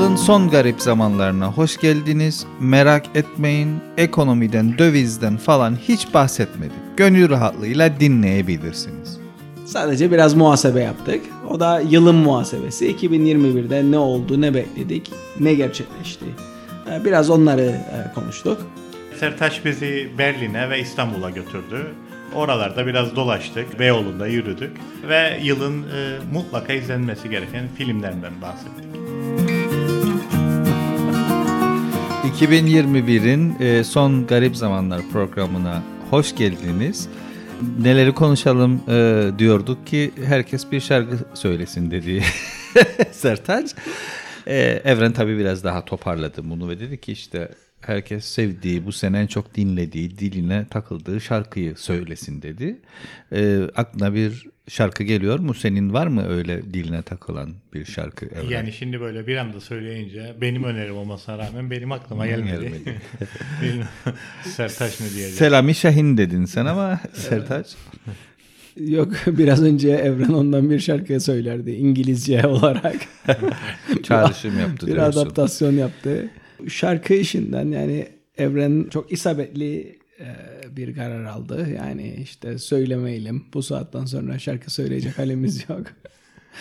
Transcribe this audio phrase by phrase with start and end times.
[0.00, 2.46] Yılın son garip zamanlarına hoş geldiniz.
[2.60, 6.76] Merak etmeyin, ekonomiden, dövizden falan hiç bahsetmedik.
[6.96, 9.18] Gönül rahatlığıyla dinleyebilirsiniz.
[9.66, 11.20] Sadece biraz muhasebe yaptık.
[11.50, 12.96] O da yılın muhasebesi.
[12.96, 16.24] 2021'de ne oldu, ne bekledik, ne gerçekleşti.
[16.90, 18.58] Ee, Biraz onları e, konuştuk.
[19.18, 21.86] Sertaç bizi Berlin'e ve İstanbul'a götürdü.
[22.34, 24.72] Oralarda biraz dolaştık, Beyoğlu'nda yürüdük
[25.08, 28.99] ve yılın e, mutlaka izlenmesi gereken filmlerinden bahsettik.
[32.30, 37.08] 2021'in e, son garip zamanlar programına hoş geldiniz.
[37.80, 42.22] Neleri konuşalım e, diyorduk ki herkes bir şarkı söylesin dedi
[43.12, 43.70] Sertaç.
[44.46, 47.48] E, Evren tabii biraz daha toparladı bunu ve dedi ki işte
[47.80, 52.80] herkes sevdiği, bu sene en çok dinlediği, diline takıldığı şarkıyı söylesin dedi.
[53.76, 55.54] Aklına bir şarkı geliyor mu?
[55.54, 58.48] Senin var mı öyle diline takılan bir şarkı Evren?
[58.48, 62.62] Yani şimdi böyle bir anda söyleyince benim önerim olmasına rağmen benim aklıma gelmedi.
[62.62, 63.00] Gelmedi.
[63.62, 63.88] Bilmiyorum.
[64.44, 65.34] Sertaç ne diyecek?
[65.38, 67.66] Selami Şahin dedin sen ama Sertaç.
[68.76, 72.96] Yok biraz önce Evren ondan bir şarkı söylerdi İngilizce olarak.
[74.02, 75.20] Çağrışım yaptı bir diyorsun.
[75.20, 76.30] adaptasyon yaptı.
[76.68, 78.06] Şarkı işinden yani
[78.38, 79.99] Evren çok isabetli
[80.76, 81.68] bir karar aldı.
[81.76, 83.44] Yani işte söylemeyelim.
[83.54, 85.86] Bu saatten sonra şarkı söyleyecek halimiz yok.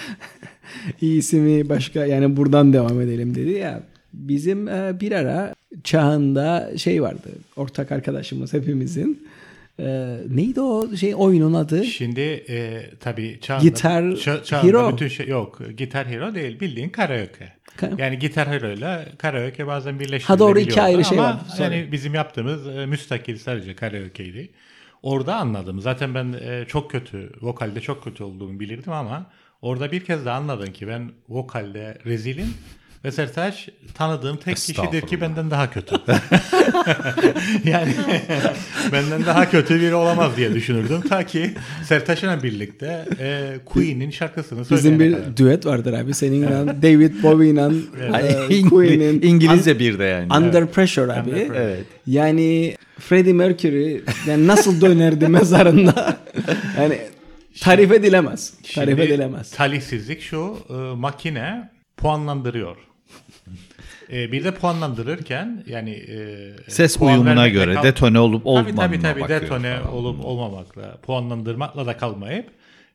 [1.01, 3.83] İyisi mi başka yani buradan devam edelim dedi ya.
[4.13, 7.29] Bizim e, bir ara çağında şey vardı.
[7.55, 9.27] Ortak arkadaşımız hepimizin.
[9.79, 11.83] E, neydi o şey oyunun adı?
[11.85, 14.91] Şimdi e, tabii çağında, Gitar ça- çağında Hero.
[14.93, 15.59] bütün şey yok.
[15.77, 17.53] Gitar Hero değil bildiğin karaoke.
[17.77, 20.39] Ka- Yani Gitar Hero ile karaoke bazen Ha birleştirilebiliyordu.
[20.55, 21.37] doğru, iki ayrı şey ama var.
[21.57, 21.63] Sorry.
[21.63, 24.49] Yani bizim yaptığımız e, müstakil sadece karaoke'ydi.
[25.03, 25.79] Orada anladım.
[25.81, 29.25] Zaten ben e, çok kötü, vokalde çok kötü olduğumu bilirdim ama
[29.61, 32.47] orada bir kez daha anladım ki ben vokalde rezilim
[33.05, 35.95] ve Sertaç tanıdığım tek kişidir ki benden daha kötü.
[37.63, 37.93] yani
[38.91, 41.01] benden daha kötü biri olamaz diye düşünürdüm.
[41.09, 45.37] Ta ki Sertaç'la birlikte e, Queen'in şarkısını Bizim söyleyene bir kadar.
[45.37, 46.13] düet vardır abi.
[46.13, 47.69] Seninle David Bowie'yle
[48.57, 50.33] e, Queen'in İngilizce bir de yani.
[50.33, 51.29] Under Pressure abi.
[51.29, 51.57] Under Pressure.
[51.63, 51.85] Evet.
[52.07, 56.17] Yani Freddie Mercury yani nasıl dönerdi mezarında?
[56.77, 56.97] yani
[57.61, 58.53] tarif edilemez.
[58.75, 59.51] Tarif Şimdi edilemez.
[59.51, 62.75] Talihsizlik şu e, makine puanlandırıyor.
[64.13, 68.75] E, bir de puanlandırırken yani e, Ses puan uyumuna göre kal- detone olup Tabii olmadığına
[68.75, 69.93] tabii tabii bakıyor detone falan.
[69.93, 72.47] olup olmamakla puanlandırmakla da kalmayıp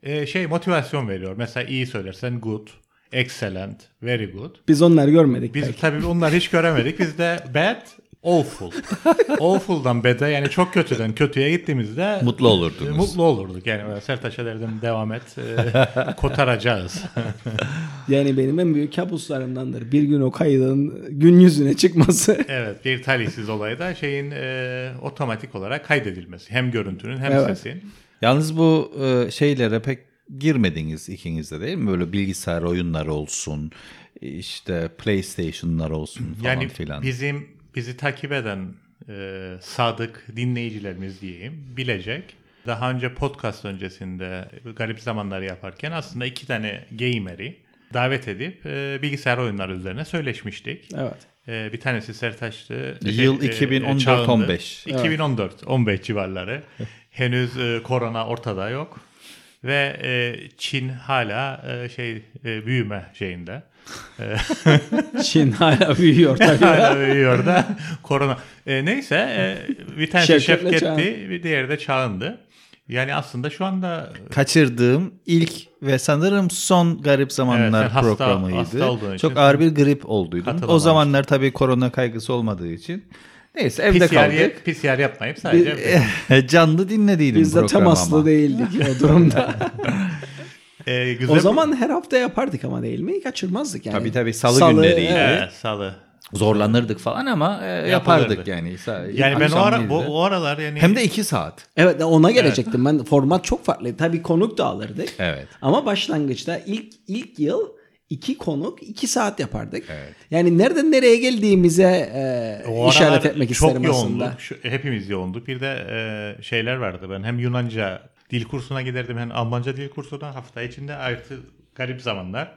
[0.02, 1.34] e, şey motivasyon veriyor.
[1.38, 2.68] Mesela iyi söylersen good,
[3.12, 4.54] excellent, very good.
[4.68, 5.54] Biz onları görmedik.
[5.54, 5.80] Biz belki.
[5.80, 6.98] tabii onları hiç göremedik.
[6.98, 7.80] Biz de bad,
[8.24, 8.70] awful.
[9.40, 12.88] Awful'dan bad'e yani çok kötüden kötüye gittiğimizde Mutlu olurdunuz.
[12.88, 13.66] e, Mutlu olurduk.
[13.66, 14.00] Yani böyle
[14.44, 15.22] derdim devam et.
[15.38, 17.04] e, kotaracağız.
[18.08, 19.92] Yani benim en büyük kabuslarımdandır.
[19.92, 22.44] Bir gün o kaydın gün yüzüne çıkması.
[22.48, 26.50] evet bir talihsiz olay da şeyin e, otomatik olarak kaydedilmesi.
[26.52, 27.46] Hem görüntünün hem Evet.
[27.46, 27.82] sesin.
[28.22, 29.98] Yalnız bu e, şeylere pek
[30.38, 31.90] girmediniz ikiniz de değil mi?
[31.90, 33.70] Böyle bilgisayar oyunları olsun,
[34.20, 37.02] işte PlayStation'lar olsun falan Yani filan.
[37.02, 38.74] bizim bizi takip eden
[39.08, 42.24] e, sadık dinleyicilerimiz diyeyim bilecek.
[42.66, 47.56] Daha önce podcast öncesinde garip zamanları yaparken aslında iki tane gamer'i
[47.94, 50.88] davet edip e, bilgisayar oyunları üzerine söyleşmiştik.
[50.98, 51.26] Evet.
[51.48, 52.98] E, bir tanesi Sertaç'tı.
[53.02, 53.98] Yıl Şey, e, 2014-15.
[53.98, 54.56] Çağın'dı.
[54.86, 56.62] 2014-15 civarları.
[57.10, 59.00] Henüz e, korona ortada yok.
[59.64, 63.62] Ve e, Çin hala e, şey e, büyüme şeyinde.
[65.24, 66.64] Çin hala büyüyor tabii.
[66.64, 67.66] Hala büyüyor da
[68.02, 68.38] korona.
[68.66, 70.80] E, neyse e, bir tanesi Şevket'le.
[70.80, 72.38] Şevket'ti bir diğeri de Çağın'dı.
[72.88, 75.52] Yani aslında şu anda Kaçırdığım ilk
[75.82, 78.82] ve sanırım son garip zamanlar Evet, hasta- programıydı.
[78.82, 80.56] hasta Çok ağır bir grip olduydum.
[80.68, 83.04] O zamanlar tabii korona kaygısı olmadığı için.
[83.54, 84.64] Neyse evde PCR, kaldık.
[84.64, 86.02] PCR yapmayıp sadece
[86.48, 89.54] Canlı dinlediydim Biz de temaslı değildik o durumda.
[90.86, 93.22] e, güzel o zaman her hafta yapardık ama değil mi?
[93.22, 93.98] Kaçırmazdık yani.
[93.98, 95.00] Tabii tabii salı, günleriydi.
[95.00, 95.38] evet.
[95.40, 95.94] Evet, salı.
[96.32, 98.76] Zorlanırdık falan ama e, yapardık yani.
[99.14, 101.66] Yani ben o, ara, bu, o aralar yani Hem de iki saat.
[101.76, 103.04] Evet ona gelecektim ben.
[103.04, 103.96] Format çok farklıydı.
[103.96, 105.08] Tabii konuk da alırdık.
[105.18, 105.46] Evet.
[105.62, 107.60] Ama başlangıçta ilk ilk yıl
[108.10, 109.84] iki konuk iki saat yapardık.
[109.90, 110.14] Evet.
[110.30, 114.24] Yani nereden nereye geldiğimize e, O işaret etmek çok isterim aslında.
[114.24, 114.40] yoğunduk.
[114.40, 115.48] Şu, hepimiz yoğunduk.
[115.48, 115.86] Bir de
[116.38, 117.06] e, şeyler vardı.
[117.10, 121.40] Ben hem Yunanca dil kursuna giderdim hem Almanca dil kursuna hafta içinde artı
[121.74, 122.54] garip zamanlar.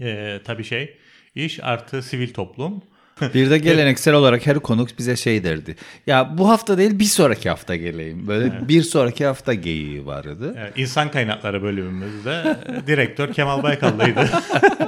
[0.00, 0.96] E, tabii şey
[1.34, 2.82] iş artı sivil toplum.
[3.34, 5.76] Bir de geleneksel olarak her konuk bize şey derdi.
[6.06, 8.28] Ya bu hafta değil bir sonraki hafta geleyim.
[8.28, 10.54] Böyle bir sonraki hafta geyiği vardı.
[10.58, 14.20] Evet, İnsan kaynakları bölümümüzde e, direktör Kemal Baykal'daydı.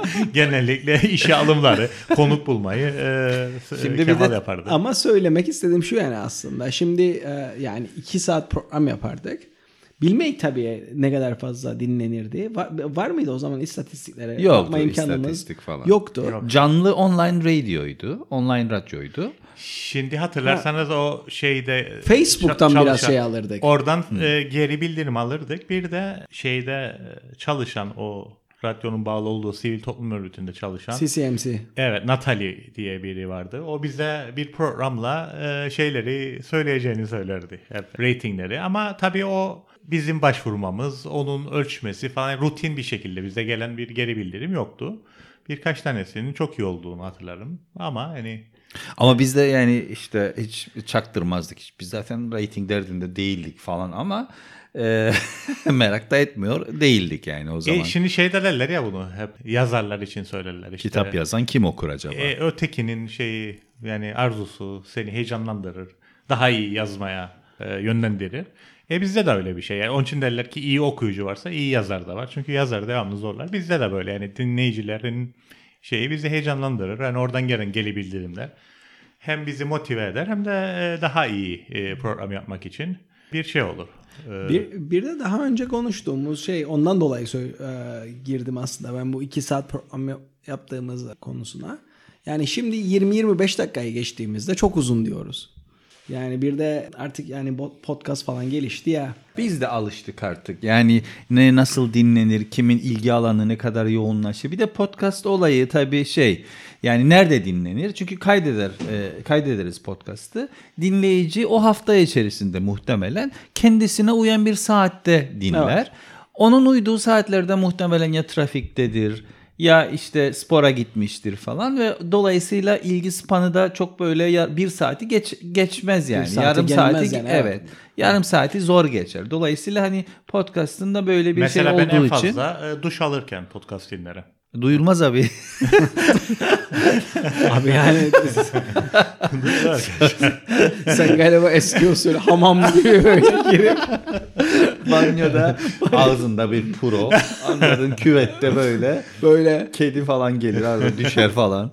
[0.33, 3.49] Genellikle işe alımları, konuk bulmayı e,
[3.81, 4.69] Şimdi bir Kemal de- yapardı.
[4.69, 6.71] Ama söylemek istediğim şu yani aslında.
[6.71, 9.54] Şimdi e, yani iki saat program yapardık.
[10.01, 12.55] Bilmeyi tabii ne kadar fazla dinlenirdi.
[12.55, 15.31] Var, var mıydı o zaman istatistiklere Yoktu bakma imkanımız?
[15.31, 15.85] istatistik falan.
[15.87, 16.43] Yoktu.
[16.47, 18.27] Canlı online radyoydu.
[18.29, 19.31] Online radyoydu.
[19.57, 23.63] Şimdi hatırlarsanız o şeyde Facebook'tan ça- biraz şey alırdık.
[23.63, 25.69] Oradan e, geri bildirim alırdık.
[25.69, 26.71] Bir de şeyde
[27.31, 28.27] e, çalışan o
[28.65, 31.59] radyonun bağlı olduğu sivil toplum örgütünde çalışan CCMC.
[31.77, 33.61] Evet Natalie diye biri vardı.
[33.61, 37.59] O bize bir programla e, şeyleri söyleyeceğini söylerdi.
[37.69, 38.59] Hep ratingleri.
[38.59, 44.17] Ama tabii o bizim başvurmamız, onun ölçmesi falan rutin bir şekilde bize gelen bir geri
[44.17, 45.01] bildirim yoktu.
[45.49, 47.61] Birkaç tanesinin çok iyi olduğunu hatırlarım.
[47.75, 48.43] Ama hani
[48.97, 51.59] Ama biz de yani işte hiç çaktırmazdık.
[51.59, 51.79] Hiç.
[51.79, 54.29] Biz zaten rating derdinde değildik falan ama
[54.77, 55.11] e,
[55.71, 57.79] merak da etmiyor değildik yani o zaman.
[57.79, 60.71] e, şimdi şey de derler ya bunu hep yazarlar için söylerler.
[60.71, 60.89] işte.
[60.89, 62.13] Kitap yazan kim okur acaba?
[62.13, 65.89] E, ötekinin şeyi yani arzusu seni heyecanlandırır.
[66.29, 68.45] Daha iyi yazmaya e, yönlendirir.
[68.91, 69.77] E bizde de öyle bir şey.
[69.77, 72.29] Yani onun için derler ki iyi okuyucu varsa iyi yazar da var.
[72.33, 73.53] Çünkü yazar devamlı zorlar.
[73.53, 75.35] Bizde de böyle yani dinleyicilerin
[75.81, 76.99] şeyi bizi heyecanlandırır.
[76.99, 78.49] Yani oradan gelen geri bildirimler
[79.19, 82.97] hem bizi motive eder hem de e, daha iyi e, program yapmak için
[83.33, 83.87] bir şey olur.
[84.29, 87.25] E, Bir, bir de daha önce konuştuğumuz şey ondan dolayı
[88.25, 91.79] girdim aslında ben bu iki saat program yap- yaptığımız konusuna.
[92.25, 95.54] Yani şimdi 20-25 dakikayı geçtiğimizde çok uzun diyoruz.
[96.09, 99.15] Yani bir de artık yani podcast falan gelişti ya.
[99.37, 100.63] Biz de alıştık artık.
[100.63, 104.51] Yani ne nasıl dinlenir, kimin ilgi alanı ne kadar yoğunlaşır.
[104.51, 106.45] Bir de podcast olayı tabii şey.
[106.83, 107.93] Yani nerede dinlenir?
[107.93, 110.49] Çünkü kaydeder e, kaydederiz podcast'ı.
[110.81, 115.77] Dinleyici o hafta içerisinde muhtemelen kendisine uyan bir saatte dinler.
[115.77, 115.91] Evet.
[116.33, 119.25] Onun uyduğu saatlerde muhtemelen ya trafiktedir
[119.59, 125.33] ya işte spora gitmiştir falan ve dolayısıyla ilgi spanı da çok böyle bir saati geç
[125.51, 126.27] geçmez yani.
[126.27, 127.61] saate Yarım gelmez saati yani, evet.
[127.97, 129.31] Yarım saati zor geçer.
[129.31, 133.01] Dolayısıyla hani podcast'ın da böyle bir mesela şey ben en olduğu için fazla e, duş
[133.01, 134.23] alırken podcast dinlerim.
[134.61, 135.29] Duyulmaz abi.
[137.51, 137.99] Abi yani
[140.95, 143.77] sen galiba eski usul hamam gibi böyle girip
[144.91, 145.57] Banyoda
[145.91, 147.09] ağzında bir pro.
[147.47, 149.03] Anladın küvette böyle.
[149.21, 151.71] böyle Kedi falan gelir arada düşer falan.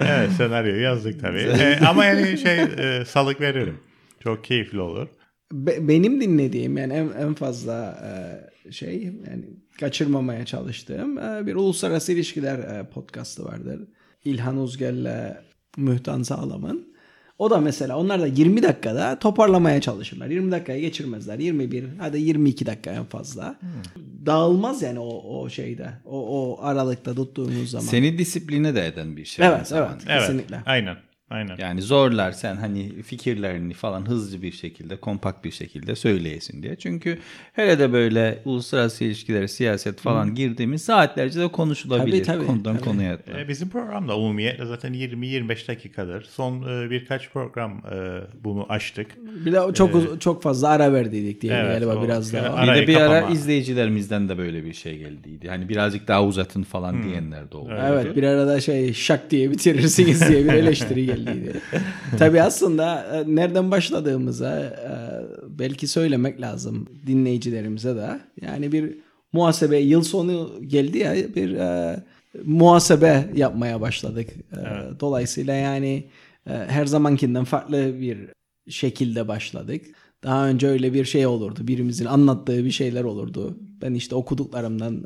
[0.00, 1.40] evet senaryoyu yazdık tabii.
[1.64, 3.78] E, ama yani şey e, salık veririm.
[4.22, 5.08] Çok keyifli olur.
[5.52, 7.98] Be- benim dinlediğim yani en, en fazla
[8.68, 9.44] e, şey yani
[9.80, 13.80] kaçırmamaya çalıştığım e, bir uluslararası ilişkiler e, podcastı vardır.
[14.24, 15.36] İlhan Uzgel'le
[15.76, 16.94] Mühtan Sağlam'ın.
[17.38, 20.26] O da mesela onlar da 20 dakikada toparlamaya çalışırlar.
[20.26, 21.38] 20 dakikaya geçirmezler.
[21.38, 23.58] 21 hadi 22 dakika en fazla.
[24.26, 25.90] Dağılmaz yani o, o şeyde.
[26.04, 27.84] O, o aralıkta tuttuğumuz zaman.
[27.86, 29.46] Seni disipline de eden bir şey.
[29.46, 30.20] evet evet Evet.
[30.20, 30.62] kesinlikle.
[30.66, 30.96] Aynen.
[31.30, 31.56] Aynen.
[31.58, 36.76] Yani zorlar sen hani fikirlerini falan hızlı bir şekilde, kompakt bir şekilde söyleyesin diye.
[36.76, 37.18] Çünkü
[37.52, 42.24] hele de böyle uluslararası ilişkiler, siyaset falan girdiğimiz saatlerce de konuşulabilir.
[42.24, 42.84] Tabii, tabii, Konudan tabii.
[42.84, 43.38] konuya atlar.
[43.40, 46.22] E, bizim programda umumiyetle zaten 20-25 dakikadır.
[46.30, 49.06] Son e, birkaç program e, bunu açtık.
[49.46, 52.62] Bir de çok uz- çok fazla ara verdiydik diye Evet, galiba o- biraz yani daha.
[52.76, 53.34] Bir de bir ara kapama.
[53.34, 55.48] izleyicilerimizden de böyle bir şey geldiydi.
[55.48, 57.72] Hani birazcık daha uzatın falan diyenler de oldu.
[57.80, 61.60] Evet bir arada şey şak diye bitirirsiniz diye bir eleştiri geldiydi.
[62.18, 64.92] Tabii aslında e, nereden başladığımıza e,
[65.58, 68.20] belki söylemek lazım dinleyicilerimize de.
[68.40, 68.98] Yani bir
[69.32, 71.96] muhasebe yıl sonu geldi ya bir e,
[72.44, 74.28] muhasebe yapmaya başladık.
[74.52, 74.60] E,
[75.00, 76.04] Dolayısıyla yani
[76.46, 78.18] her zamankinden farklı bir
[78.68, 79.84] şekilde başladık.
[80.24, 81.60] Daha önce öyle bir şey olurdu.
[81.68, 83.58] Birimizin anlattığı bir şeyler olurdu.
[83.82, 85.04] Ben işte okuduklarımdan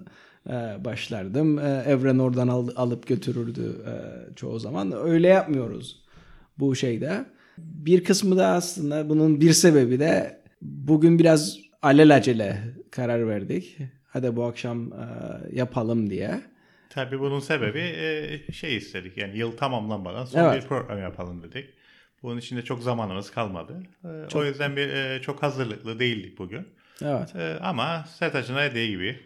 [0.85, 1.59] başlardım.
[1.59, 3.77] Evren oradan al- alıp götürürdü
[4.37, 4.93] çoğu zaman.
[5.09, 6.03] Öyle yapmıyoruz
[6.59, 7.25] bu şeyde.
[7.59, 12.59] Bir kısmı da aslında bunun bir sebebi de bugün biraz alelacele
[12.91, 13.77] karar verdik.
[14.09, 14.97] Hadi bu akşam e,
[15.53, 16.41] yapalım diye.
[16.91, 20.63] Tabii bunun sebebi e, şey istedik yani yıl tamamlanmadan son Evet.
[20.63, 21.71] bir program yapalım dedik.
[22.23, 23.83] Bunun için de çok zamanımız kalmadı.
[24.05, 26.67] E, O yüzden bir çok hazırlıklı değildik bugün.
[27.05, 27.35] Evet.
[27.61, 29.17] Ama Sertaç'ın dediği gibi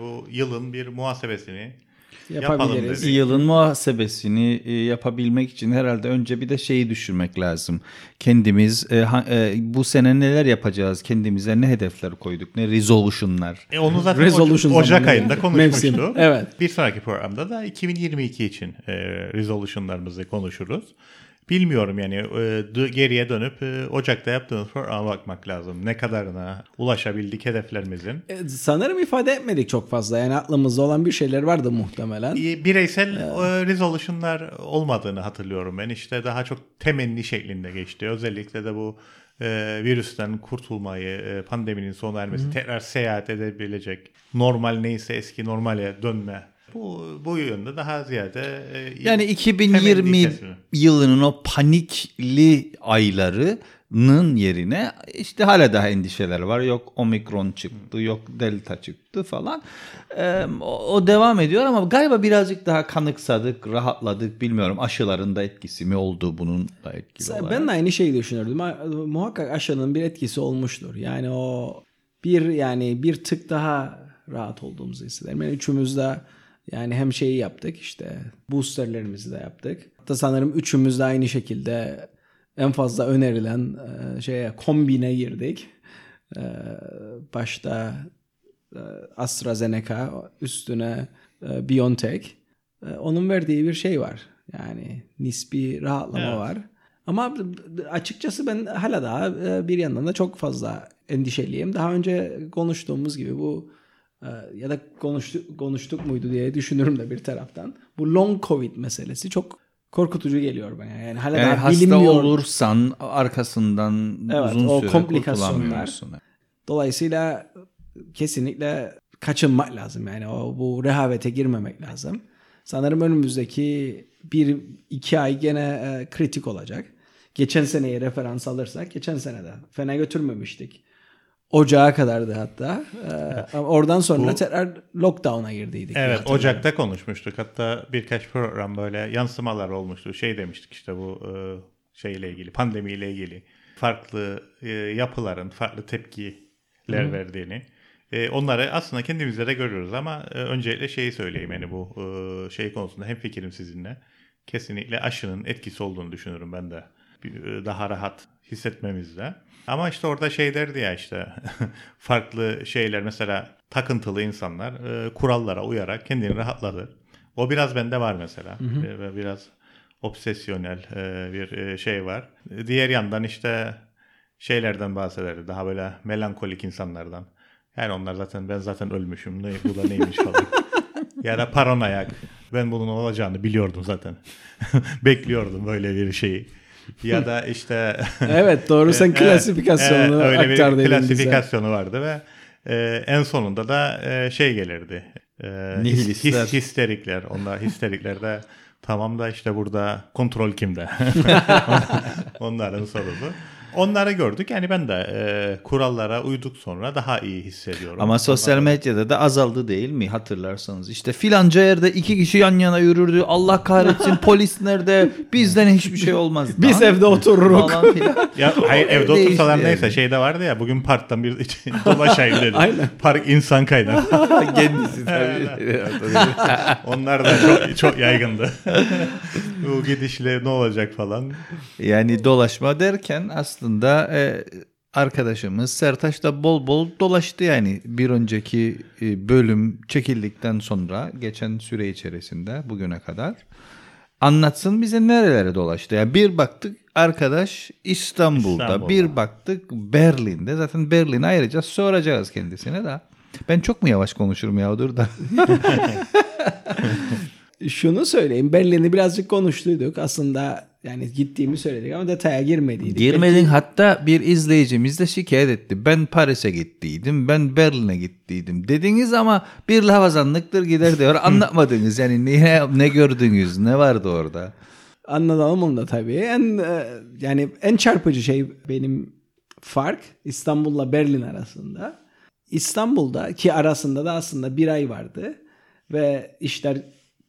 [0.00, 1.72] bu yılın bir muhasebesini
[2.30, 3.04] Yapabiliriz.
[3.06, 7.80] Yılın muhasebesini e, yapabilmek için herhalde önce bir de şeyi düşünmek lazım.
[8.20, 11.02] Kendimiz e, e, bu sene neler yapacağız?
[11.02, 12.56] Kendimize ne hedefler koyduk?
[12.56, 13.66] Ne resolution'lar?
[13.72, 15.10] E onu zaten Resolution Oca- Ocak zamanı.
[15.10, 15.84] ayında konuşmuştuk.
[15.98, 16.12] Mevsim.
[16.16, 16.60] Evet.
[16.60, 18.74] Bir sonraki programda da 2022 için
[19.34, 20.84] resolution'larımızı konuşuruz.
[21.50, 25.86] Bilmiyorum yani e, geriye dönüp e, Ocak'ta yaptığımız programa bakmak lazım.
[25.86, 28.22] Ne kadarına ulaşabildik hedeflerimizin.
[28.28, 30.18] E, Sanırım ifade etmedik çok fazla.
[30.18, 32.36] Yani aklımızda olan bir şeyler vardı muhtemelen.
[32.36, 35.88] E, Bireysel e, resolution'lar olmadığını hatırlıyorum ben.
[35.88, 38.08] İşte daha çok temenni şeklinde geçti.
[38.08, 38.98] Özellikle de bu
[39.40, 46.51] e, virüsten kurtulmayı, e, pandeminin sona ermesi, tekrar seyahat edebilecek, normal neyse eski normale dönme.
[46.74, 50.56] Bu, bu yönde daha ziyade e, Yani temenni 2020 kesimi.
[50.72, 56.60] yılının o panikli aylarının yerine işte hala daha endişeler var.
[56.60, 59.62] Yok omikron çıktı, yok delta çıktı falan.
[60.16, 64.40] Ee, o, o devam ediyor ama galiba birazcık daha kanıksadık, rahatladık.
[64.40, 67.50] Bilmiyorum aşıların da etkisi mi oldu bunun da etkili olarak.
[67.50, 68.60] Ben de aynı şeyi düşünürdüm.
[68.60, 70.94] Ha, Muhakkak aşının bir etkisi olmuştur.
[70.94, 71.82] Yani o
[72.24, 73.98] bir yani bir tık daha
[74.32, 75.42] rahat olduğumuzu hissederim.
[75.42, 76.20] Yani üçümüz de
[76.72, 78.18] yani hem şeyi yaptık işte
[78.50, 79.90] boosterlerimizi de yaptık.
[79.96, 82.08] Hatta sanırım üçümüz de aynı şekilde
[82.56, 83.76] en fazla önerilen
[84.16, 85.68] e, şeye kombine girdik.
[86.36, 86.42] E,
[87.34, 87.94] başta
[88.76, 88.80] e,
[89.16, 91.08] AstraZeneca üstüne
[91.42, 92.28] BioNTech.
[92.98, 94.20] Onun verdiği bir şey var.
[94.52, 96.38] Yani nispi rahatlama Evet.
[96.38, 96.58] var.
[97.06, 97.34] Ama
[97.90, 99.34] açıkçası ben hala daha
[99.68, 101.72] bir yandan da çok fazla endişeliyim.
[101.72, 103.70] Daha önce konuştuğumuz gibi bu
[104.54, 107.74] ya da konuştuk, konuştuk muydu diye düşünürüm de bir taraftan.
[107.98, 109.58] Bu long covid meselesi çok
[109.92, 110.90] korkutucu geliyor bana.
[110.90, 112.14] Yani hala Yani daha hasta bilinmiyor.
[112.14, 116.00] olursan arkasından Evet, uzun o süre komplikasyonlar.
[116.68, 117.52] Dolayısıyla
[118.14, 120.06] kesinlikle kaçınmak lazım.
[120.06, 122.22] Yani o bu rehavete girmemek lazım.
[122.64, 124.56] Sanırım önümüzdeki bir
[124.90, 126.86] iki ay gene e, kritik olacak.
[127.34, 130.84] Geçen seneye referans alırsak geçen senede fena götürmemiştik.
[131.52, 132.84] Ocağa kadardı hatta.
[133.10, 135.96] E, ama oradan sonra Bu- tekrar lockdown'a girdiydik.
[135.96, 136.30] Evet.
[136.30, 137.38] Ocak'ta konuşmuştuk.
[137.38, 140.14] Hatta birkaç program böyle yansımalar olmuştu.
[140.14, 141.32] Şey demiştik işte bu e,
[141.92, 143.42] şeyle ilgili pandemiyle ilgili
[143.76, 147.66] farklı e, yapıların farklı tepkiler verdiğini.
[148.12, 151.96] E, onları aslında kendimizde de görüyoruz ama öncelikle şeyi söyleyeyim yani bu
[152.50, 153.96] şey konusunda hem fikrim sizinle.
[154.46, 156.84] Kesinlikle aşının etkisi olduğunu düşünüyorum ben de.
[157.64, 159.34] Daha rahat hissetmemizde.
[159.66, 161.26] Ama işte orada şey derdi ya işte
[161.98, 164.72] farklı şeyler mesela takıntılı insanlar
[165.06, 166.96] e, kurallara uyarak kendini rahatladı.
[167.36, 168.58] O biraz bende var mesela.
[168.86, 169.48] E, ve biraz
[170.02, 172.28] obsesyonel e, bir e, şey var.
[172.50, 173.74] E, Diğer yandan işte
[174.38, 175.48] şeylerden bahsederdi.
[175.48, 177.26] Daha böyle melankolik insanlardan.
[177.76, 179.42] Yani onlar zaten ben zaten ölmüşüm.
[179.42, 180.46] Ne, bu da neymiş falan.
[181.22, 182.10] ya da paranoyak.
[182.52, 184.16] Ben bunun olacağını biliyordum zaten.
[185.04, 186.48] Bekliyordum böyle bir şeyi.
[187.02, 190.98] Ya da işte Evet doğru sen Evet, klasifikasyonunu evet, öyle aktardın bir bize.
[190.98, 192.20] klasifikasyonu vardı ve
[192.74, 195.04] e, en sonunda da e, şey gelirdi.
[195.44, 195.48] E,
[195.82, 196.44] Nihilistler.
[196.46, 197.22] his- histerikler.
[197.22, 198.40] Onlar histerikler de
[198.82, 200.88] tamam da işte burada kontrol kimde?
[202.40, 203.32] Onların sorusu.
[203.76, 204.50] Onları gördük.
[204.50, 208.00] Yani ben de e, kurallara uyduk sonra daha iyi hissediyorum.
[208.00, 210.90] Ama sosyal medyada da azaldı değil mi hatırlarsanız.
[210.90, 213.22] İşte filanca yerde iki kişi yan yana yürürdü.
[213.26, 215.08] Allah kahretsin polis nerede?
[215.32, 216.48] Bizden hiçbir şey olmaz.
[216.58, 217.70] Biz evde otururuk.
[217.70, 218.30] falan filan.
[218.38, 219.64] Ya hayır evde Değişti otursalar yani.
[219.64, 221.36] neyse şeyde vardı ya bugün parktan bir
[221.84, 222.56] dolaşayım dedi.
[222.56, 222.90] Aynen.
[222.98, 224.04] Park insan kaynağı.
[224.54, 225.48] Kendisi tabii.
[226.86, 228.52] Onlar da çok, çok yaygındı.
[229.68, 231.32] Bu gidişle ne olacak falan.
[231.78, 233.61] yani dolaşma derken aslında
[234.12, 234.44] e,
[234.94, 241.88] arkadaşımız Sertaç da bol bol dolaştı yani bir önceki e, bölüm çekildikten sonra geçen süre
[241.88, 243.34] içerisinde bugüne kadar.
[244.20, 245.94] Anlatsın bize nerelere dolaştı.
[245.94, 248.88] Yani bir baktık arkadaş İstanbul'da, İstanbul'da.
[248.88, 250.56] bir baktık Berlin'de.
[250.56, 253.00] Zaten Berlin'i ayrıca soracağız kendisine de.
[253.48, 255.08] Ben çok mu yavaş konuşurum ya dur da.
[257.68, 258.52] Şunu söyleyeyim.
[258.52, 259.98] Berlin'i birazcık konuştuyduk.
[259.98, 262.98] Aslında yani gittiğimi söyledik ama detaya girmediydik.
[262.98, 265.84] Girmedin hatta bir izleyicimiz de şikayet etti.
[265.84, 271.14] Ben Paris'e gittiydim, ben Berlin'e gittiydim dediniz ama bir lavazanlıktır gider diyor.
[271.22, 274.52] Anlatmadınız yani ne, ne gördünüz, ne vardı orada?
[275.08, 276.14] Anlatalım onu da tabii.
[276.14, 276.86] En e,
[277.20, 279.12] yani en çarpıcı şey benim
[279.60, 282.02] fark İstanbul'la Berlin arasında.
[282.50, 285.38] İstanbul'da ki arasında da aslında bir ay vardı
[285.92, 286.82] ve işler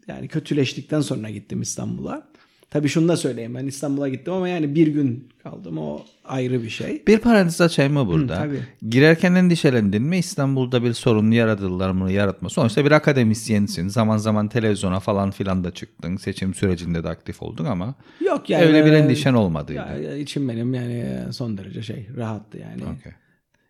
[0.08, 2.33] yani kötüleştikten sonra gittim İstanbul'a.
[2.74, 6.70] Tabii şunu da söyleyeyim ben İstanbul'a gittim ama yani bir gün kaldım o ayrı bir
[6.70, 7.04] şey.
[7.08, 8.36] Bir parantez açayım mı burada?
[8.36, 8.60] Hı, tabii.
[8.90, 10.18] Girerken endişelendin mi?
[10.18, 12.50] İstanbul'da bir sorun yaratırlar mı yaratma?
[12.50, 13.88] Sonuçta bir akademisyensin.
[13.88, 16.18] Zaman zaman televizyona falan filan da çıktın.
[16.18, 18.66] Seçim sürecinde de aktif oldun ama Yok yani.
[18.66, 19.80] öyle bir e, endişen olmadıydı.
[20.04, 22.84] Ya, içim benim yani son derece şey rahattı yani.
[22.84, 23.12] Okey.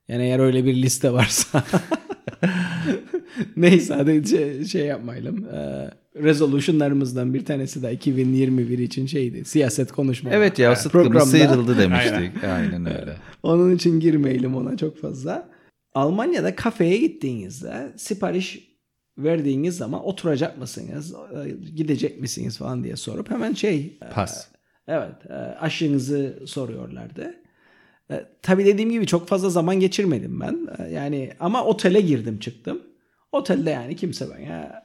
[0.07, 1.63] Yani eğer öyle bir liste varsa
[3.57, 5.45] neyse hadi şey, şey yapmayalım.
[5.45, 9.45] Ee, resolutionlarımızdan bir tanesi de 2021 için şeydi.
[9.45, 10.29] Siyaset konuşma.
[10.33, 12.43] Evet ya sıtkımız Programda- sıyrıldı demiştik.
[12.43, 13.15] Aynen öyle.
[13.43, 15.49] Onun için girmeyelim ona çok fazla.
[15.93, 18.73] Almanya'da kafeye gittiğinizde sipariş
[19.17, 24.47] verdiğiniz zaman oturacak mısınız, e, gidecek misiniz falan diye sorup hemen şey Pas.
[24.87, 27.35] Evet, e, aşınızı soruyorlardı.
[28.11, 30.67] E, tabii dediğim gibi çok fazla zaman geçirmedim ben.
[30.79, 32.81] E, yani ama otele girdim çıktım.
[33.31, 34.83] Otelde yani kimse bana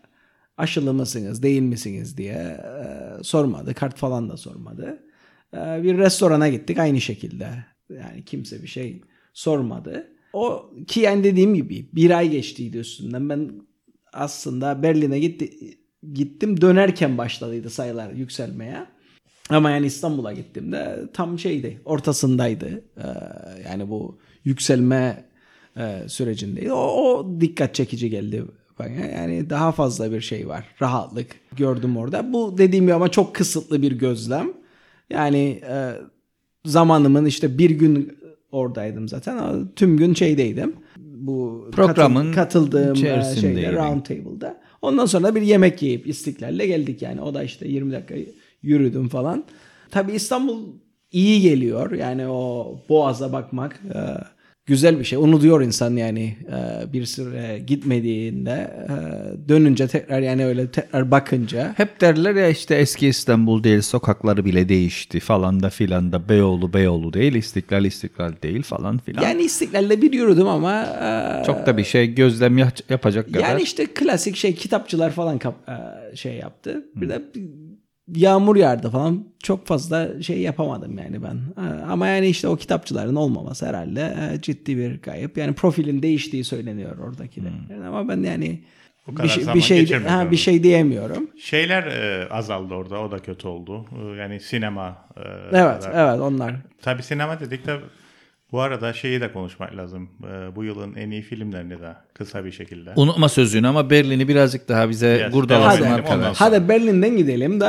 [0.57, 3.75] aşılı mısınız, değil misiniz diye e, sormadı.
[3.75, 5.03] Kart falan da sormadı.
[5.55, 7.49] E, bir restorana gittik aynı şekilde.
[7.91, 10.09] Yani kimse bir şey sormadı.
[10.33, 13.29] O ki yani dediğim gibi bir ay geçtiydi üstünden.
[13.29, 13.53] Ben
[14.13, 15.51] aslında Berlin'e gitti,
[16.13, 18.87] gittim dönerken başladıydı sayılar yükselmeye.
[19.50, 22.83] Ama yani İstanbul'a gittiğimde tam şeydi, ortasındaydı.
[22.97, 23.02] Ee,
[23.69, 25.25] yani bu yükselme
[25.76, 26.73] e, sürecindeydi.
[26.73, 28.45] O, o dikkat çekici geldi
[28.78, 28.88] bana.
[28.88, 30.64] Yani daha fazla bir şey var.
[30.83, 31.26] Rahatlık
[31.57, 32.33] gördüm orada.
[32.33, 34.52] Bu dediğim gibi ama çok kısıtlı bir gözlem.
[35.11, 35.93] Yani e,
[36.64, 38.19] zamanımın işte bir gün
[38.52, 39.69] oradaydım zaten.
[39.76, 40.76] Tüm gün şeydeydim.
[40.97, 44.61] Bu Programın katıldığım e, şeyde round table'da.
[44.83, 47.21] Ondan sonra bir yemek yiyip istiklal'le geldik yani.
[47.21, 48.14] O da işte 20 dakika
[48.62, 49.45] yürüdüm falan.
[49.91, 50.62] Tabii İstanbul
[51.12, 51.93] iyi geliyor.
[51.93, 53.99] Yani o Boğaz'a bakmak e,
[54.67, 55.19] güzel bir şey.
[55.19, 62.00] Unutuyor insan yani e, bir süre gitmediğinde e, dönünce tekrar yani öyle tekrar bakınca Hep
[62.00, 67.12] derler ya işte eski İstanbul değil sokakları bile değişti falan da filan da Beyoğlu Beyoğlu
[67.12, 69.23] değil İstiklal İstiklal değil falan filan.
[69.23, 73.41] yani istiklal'de bir yürüdüm ama e, Çok da bir şey gözlem ya- yapacak kadar.
[73.49, 76.85] Yani işte klasik şey kitapçılar falan kap- e, şey yaptı.
[76.97, 77.23] Bir de
[78.15, 79.25] yağmur yağdı falan.
[79.43, 81.37] Çok fazla şey yapamadım yani ben.
[81.65, 85.38] E, Ama yani işte o kitapçıların olmaması herhalde e, ciddi bir kayıp.
[85.38, 87.53] Yani profilin değiştiği söyleniyor oradakiler.
[87.71, 88.61] Yani ama ben yani
[89.09, 91.31] bir kadar şey, zaman bir şey ha, bir şey diyemiyorum.
[91.41, 93.00] Şeyler e, azaldı orada.
[93.00, 93.85] O da kötü oldu.
[94.03, 95.05] E, yani sinema.
[95.17, 95.21] e,
[95.53, 96.55] Evet, da- evet onlar.
[96.83, 97.77] Tabii sinema dedik de
[98.52, 100.09] bu arada şeyi de konuşmak lazım.
[100.25, 102.93] E, bu yılın en iyi filmlerini de kısa bir şekilde.
[102.97, 106.33] Unutma sözünü ama Berlin'i birazcık daha bize Yes, ondan sonra.
[106.37, 107.67] Hadi Berlin'den gidelim de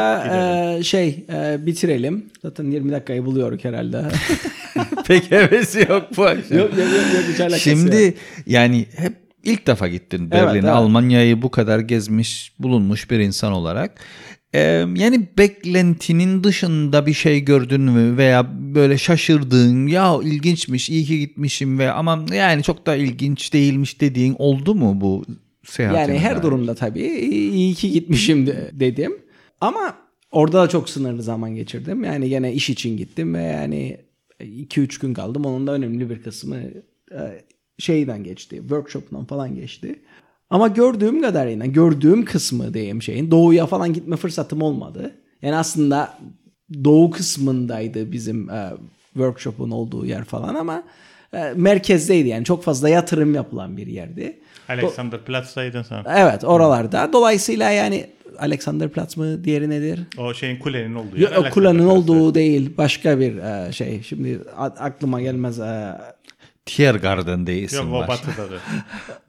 [0.80, 2.26] e, şey e, bitirelim.
[2.42, 4.06] Zaten 20 dakikayı buluyoruz herhalde.
[5.08, 6.58] Pek hevesi yok bu akşam.
[6.58, 8.14] yok yok yok, yok hiç alakası Şimdi yok.
[8.48, 9.14] yani hep
[9.44, 10.58] ilk defa gittin Berlin'e.
[10.60, 10.70] evet.
[10.70, 13.92] Almanya'yı bu kadar gezmiş, bulunmuş bir insan olarak.
[14.54, 14.60] Ee,
[14.96, 21.80] yani beklentinin dışında bir şey gördün mü veya böyle şaşırdığın ya ilginçmiş iyi ki gitmişim
[21.80, 25.26] ve ama yani çok da ilginç değilmiş dediğin oldu mu bu
[25.66, 26.16] seyahatine?
[26.16, 26.44] Yani her dair?
[26.44, 29.18] durumda tabii iyi ki gitmişim de- dedim.
[29.62, 29.98] Ama
[30.32, 32.04] orada da çok sınırlı zaman geçirdim.
[32.04, 33.98] Yani gene iş için gittim ve yani
[34.40, 35.46] 2-3 gün kaldım.
[35.46, 36.58] Onun da önemli bir kısmı
[37.12, 37.42] e,
[37.80, 38.56] şeyden geçti.
[38.60, 40.00] Workshop'tan falan geçti.
[40.50, 45.12] Ama gördüğüm kadarıyla gördüğüm kısmı diyeyim şeyin doğuya falan gitme fırsatım olmadı.
[45.42, 46.18] Yani aslında
[46.84, 48.70] doğu kısmındaydı bizim e,
[49.14, 50.84] workshop'un olduğu yer falan ama
[51.34, 54.40] e, merkezdeydi yani çok fazla yatırım yapılan bir yerdi.
[54.70, 56.04] Alexanderplatz'taydın sen.
[56.16, 57.10] Evet oralarda.
[57.14, 58.08] Dolayısıyla yani
[58.40, 60.00] Alexanderplatz mı diğeri nedir?
[60.18, 61.38] O şeyin kulenin olduğu Yok, yer.
[61.38, 64.02] o kulenin olduğu değil başka bir e, şey.
[64.04, 65.60] Şimdi a- aklıma gelmez.
[65.60, 65.98] e,
[66.66, 68.08] Tiergarten diye isim Yok o var.
[68.08, 68.56] batıdadır.
[68.58, 69.29] o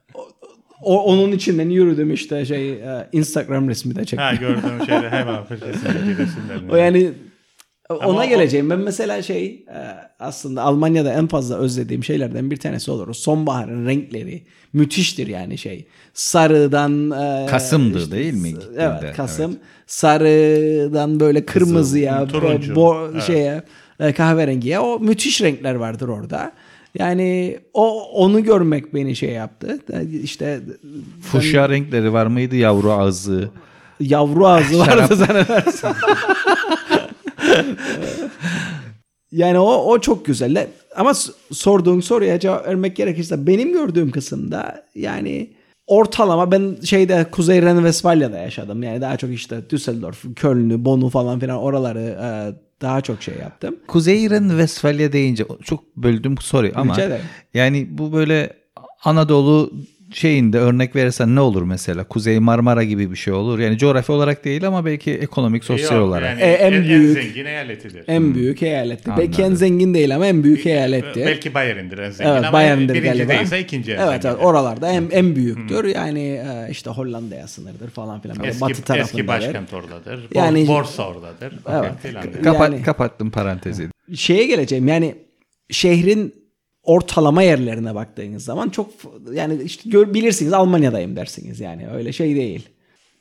[0.81, 4.17] onun içinden yürüdüm işte şey e, Instagram resmi de çektim.
[4.19, 6.71] ha gördüğüm şeyde hemen resimlerini.
[6.71, 7.11] O yani
[7.89, 8.69] ona o- geleceğim.
[8.69, 9.79] Ben mesela şey e,
[10.19, 13.07] aslında Almanya'da en fazla özlediğim şeylerden bir tanesi olur.
[13.07, 15.87] O sonbaharın renkleri müthiştir yani şey.
[16.13, 18.97] Sarıdan e, Kasım'dı değil mi gittiğinde?
[19.03, 19.57] Evet Kasım.
[19.87, 22.73] Sarıdan böyle kırmızıya, turuncu.
[22.73, 23.23] bo- Evet.
[23.23, 23.63] şeye
[24.13, 26.51] kahverengiye o müthiş renkler vardır orada.
[26.99, 29.79] Yani o onu görmek beni şey yaptı.
[30.23, 30.59] İşte
[31.21, 33.49] Fuşya renkleri var mıydı yavru ağzı?
[33.99, 35.89] Yavru ağzı vardı zannedersin.
[39.31, 40.67] yani o o çok güzel.
[40.95, 41.13] Ama
[41.51, 45.49] sorduğun soruya cevap vermek gerekirse benim gördüğüm kısımda yani
[45.87, 48.83] ortalama ben şeyde Kuzey Ren-Vesfalya'da yaşadım.
[48.83, 52.29] Yani daha çok işte Düsseldorf, Köln'ü, Bonn'u falan filan oraları e,
[52.81, 53.75] daha çok şey yaptım.
[53.87, 56.97] Kuzey Ren-Vesfalya deyince çok böldüm sorry ama
[57.53, 58.53] yani bu böyle
[59.03, 59.71] Anadolu
[60.11, 62.03] şeyinde örnek verirsen ne olur mesela?
[62.03, 63.59] Kuzey Marmara gibi bir şey olur.
[63.59, 66.29] Yani coğrafi olarak değil ama belki ekonomik, sosyal Yok, olarak.
[66.29, 68.03] Yani E, en en, en büyük- zengin eyaletidir.
[68.07, 69.11] En büyük eyaletti.
[69.17, 69.57] Belki en Anladım.
[69.57, 71.19] zengin değil ama en büyük eyaletti.
[71.25, 73.33] Belki Bayern'dir en zengin Evet ama Bayern'dir birinci galiba.
[73.33, 75.85] değilse ikinci en Evet, evet oralarda en, en büyüktür.
[75.85, 78.43] Yani e, işte Hollanda'ya sınırdır falan filan.
[78.43, 79.27] Eski, batı eski tarafındadır.
[79.27, 80.19] başkent oradadır.
[80.35, 81.51] Yani- borsa oradadır.
[81.51, 81.63] Evet.
[81.63, 82.23] falan filan.
[82.43, 83.87] Kapat, yani- Kapattım parantezi.
[84.15, 85.15] Şeye geleceğim yani
[85.69, 86.40] şehrin
[86.83, 88.89] ortalama yerlerine baktığınız zaman çok
[89.33, 92.69] yani işte gör, bilirsiniz Almanya'dayım dersiniz yani öyle şey değil.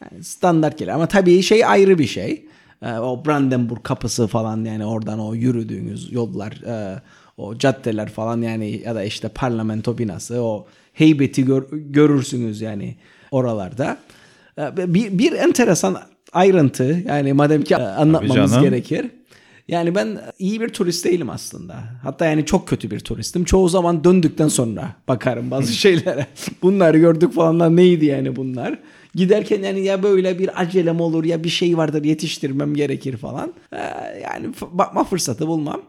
[0.02, 2.46] Yani standart gelir ama tabii şey ayrı bir şey.
[2.82, 7.02] Ee, o Brandenburg kapısı falan yani oradan o yürüdüğünüz yollar, e,
[7.36, 12.96] o caddeler falan yani ya da işte parlamento binası o heybeti gör- görürsünüz yani
[13.30, 13.98] oralarda.
[14.58, 15.98] Ee, Bir, bir enteresan
[16.32, 19.06] ayrıntı yani madem ki anlatmamız gerekir.
[19.68, 21.74] Yani ben iyi bir turist değilim aslında.
[22.02, 23.44] Hatta yani çok kötü bir turistim.
[23.44, 26.26] Çoğu zaman döndükten sonra bakarım bazı şeylere.
[26.62, 28.78] Bunları gördük falan da neydi yani bunlar.
[29.14, 33.52] Giderken yani ya böyle bir acelem olur ya bir şey vardır yetiştirmem gerekir falan.
[33.72, 33.76] Ee,
[34.22, 35.82] yani bakma fırsatı bulmam.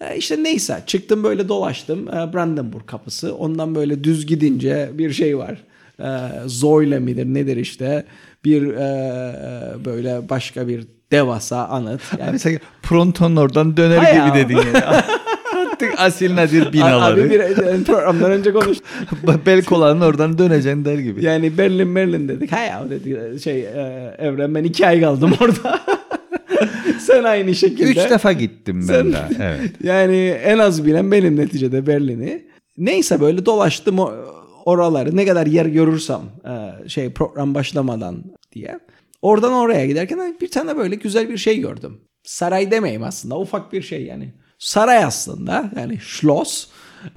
[0.00, 2.08] Ee, işte neyse çıktım böyle dolaştım.
[2.08, 3.34] Ee, Brandenburg kapısı.
[3.34, 5.62] Ondan böyle düz gidince bir şey var.
[6.00, 6.06] Ee,
[6.46, 8.04] Zoyle midir nedir işte.
[8.44, 12.00] Bir e, böyle başka bir devasa anıt.
[12.20, 14.34] Yani Mesela Pronto'nun oradan döner Hay gibi ya.
[14.34, 15.02] dedin yani.
[15.72, 17.20] Artık Asil Nadir binaları.
[17.22, 18.86] Abi bir yani programdan önce konuştuk.
[19.46, 21.24] Belkolan'ın oradan döneceksin der gibi.
[21.24, 22.52] Yani Berlin Berlin dedik.
[22.52, 25.80] Ha ya dedi şey e, Evren ben iki ay kaldım orada.
[27.00, 27.90] Sen aynı şekilde.
[27.90, 29.18] Üç defa gittim ben Sen- de.
[29.42, 29.70] Evet.
[29.82, 32.46] Yani en az bilen benim neticede Berlin'i.
[32.78, 33.96] Neyse böyle dolaştım
[34.64, 38.16] oraları ne kadar yer görürsem e, şey program başlamadan
[38.52, 38.78] diye.
[39.22, 42.00] Oradan oraya giderken bir tane böyle güzel bir şey gördüm.
[42.24, 44.32] Saray demeyeyim aslında ufak bir şey yani.
[44.58, 46.66] Saray aslında yani Schloss.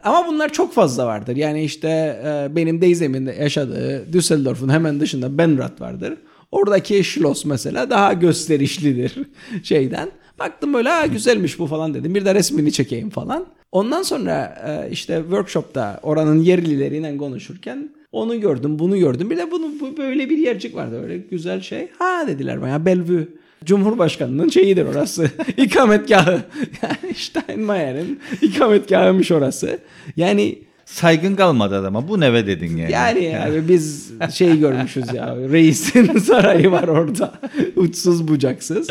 [0.03, 1.35] Ama bunlar çok fazla vardır.
[1.35, 1.87] Yani işte
[2.25, 6.17] e, benim teyzemin de yaşadığı Düsseldorf'un hemen dışında Benrath vardır.
[6.51, 9.17] Oradaki Schloss mesela daha gösterişlidir
[9.63, 10.11] şeyden.
[10.39, 12.15] Baktım böyle ha güzelmiş bu falan dedim.
[12.15, 13.45] Bir de resmini çekeyim falan.
[13.71, 19.29] Ondan sonra e, işte workshopta oranın yerlileriyle konuşurken onu gördüm, bunu gördüm.
[19.29, 21.87] Bir de bunu bu böyle bir yercik vardı öyle güzel şey.
[21.99, 23.27] Ha dediler bana Bellevue.
[23.65, 25.31] Cumhurbaşkanının şeyidir orası.
[25.57, 26.41] İkametgahı.
[26.81, 29.79] Yani Steinmeier'in ikametgahıymış orası.
[30.15, 32.07] Yani Saygın kalmadı adama.
[32.07, 32.91] Bu neve dedin yani.
[32.91, 37.33] yani abi biz şey görmüşüz ya reisin sarayı var orada.
[37.75, 38.87] Uçsuz bucaksız.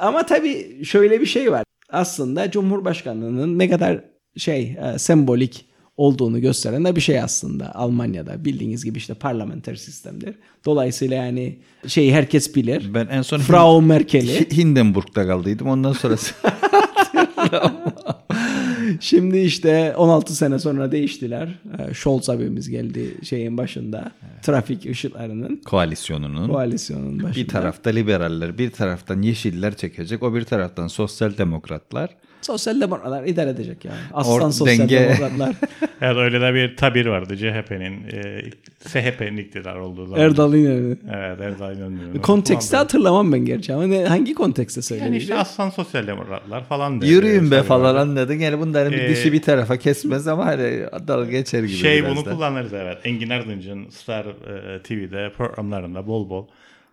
[0.00, 1.64] Ama tabii şöyle bir şey var.
[1.92, 4.00] Aslında Cumhurbaşkanlığının ne kadar
[4.36, 5.67] şey e, sembolik
[5.98, 8.44] olduğunu gösteren de bir şey aslında Almanya'da.
[8.44, 10.34] Bildiğiniz gibi işte parlamenter sistemdir.
[10.66, 11.56] Dolayısıyla yani
[11.86, 12.94] şeyi herkes bilir.
[12.94, 14.32] Ben en son Frau Merkel'i.
[14.40, 15.68] Hi- Hindenburg'da kaldıydım.
[15.68, 16.34] Ondan sonrası
[19.00, 21.48] Şimdi işte 16 sene sonra değiştiler.
[21.78, 24.10] Ee, Scholz abimiz geldi şeyin başında.
[24.42, 25.56] Trafik ışıklarının.
[25.64, 27.36] koalisyonunun Koalisyonun başında.
[27.44, 32.10] bir tarafta liberaller, bir taraftan yeşiller çekecek, o bir taraftan sosyal demokratlar.
[32.42, 33.96] Sosyal demokratlar idare edecek yani.
[34.14, 35.54] Aslan Or- sosyal denge- demokratlar.
[36.00, 38.42] Evet öyle de bir tabir vardı CHP'nin, e,
[38.88, 40.20] SHP'nin iktidar olduğu zaman.
[40.20, 40.96] Erdal İnönü.
[41.14, 42.18] Evet Erdal İnönü'nün.
[42.18, 45.16] Kontekste Kullandığı- hatırlamam ben gerçi ama ne, hangi kontekste Yani söylenildi?
[45.22, 47.10] işte aslan sosyal demokratlar falan dedi.
[47.10, 47.98] Yürüyün be Tabii falan böyle.
[47.98, 48.34] anladın.
[48.38, 52.16] Yani bunların bir Ee, dişi bir tarafa kesmez ama hani dalga geçer gibi Şey biraz
[52.16, 52.30] bunu da.
[52.34, 52.98] kullanırız evet.
[53.04, 56.46] Engin Erdinç'in Star e, TV'de programlarında bol bol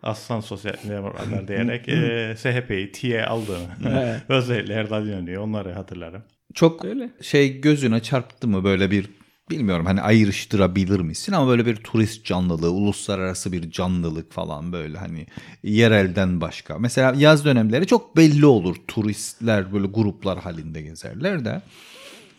[0.03, 3.67] aslan sosyal demokratlar diyerek e, SHP'yi tiye aldığını.
[3.89, 4.21] Evet.
[4.29, 6.23] Özellikle Erdal İnönü'yü onları hatırlarım.
[6.53, 7.09] Çok Öyle.
[7.21, 9.09] şey gözüne çarptı mı böyle bir
[9.49, 15.25] bilmiyorum hani ayrıştırabilir misin ama böyle bir turist canlılığı, uluslararası bir canlılık falan böyle hani
[15.63, 16.79] yerelden başka.
[16.79, 18.75] Mesela yaz dönemleri çok belli olur.
[18.87, 21.61] Turistler böyle gruplar halinde gezerler de.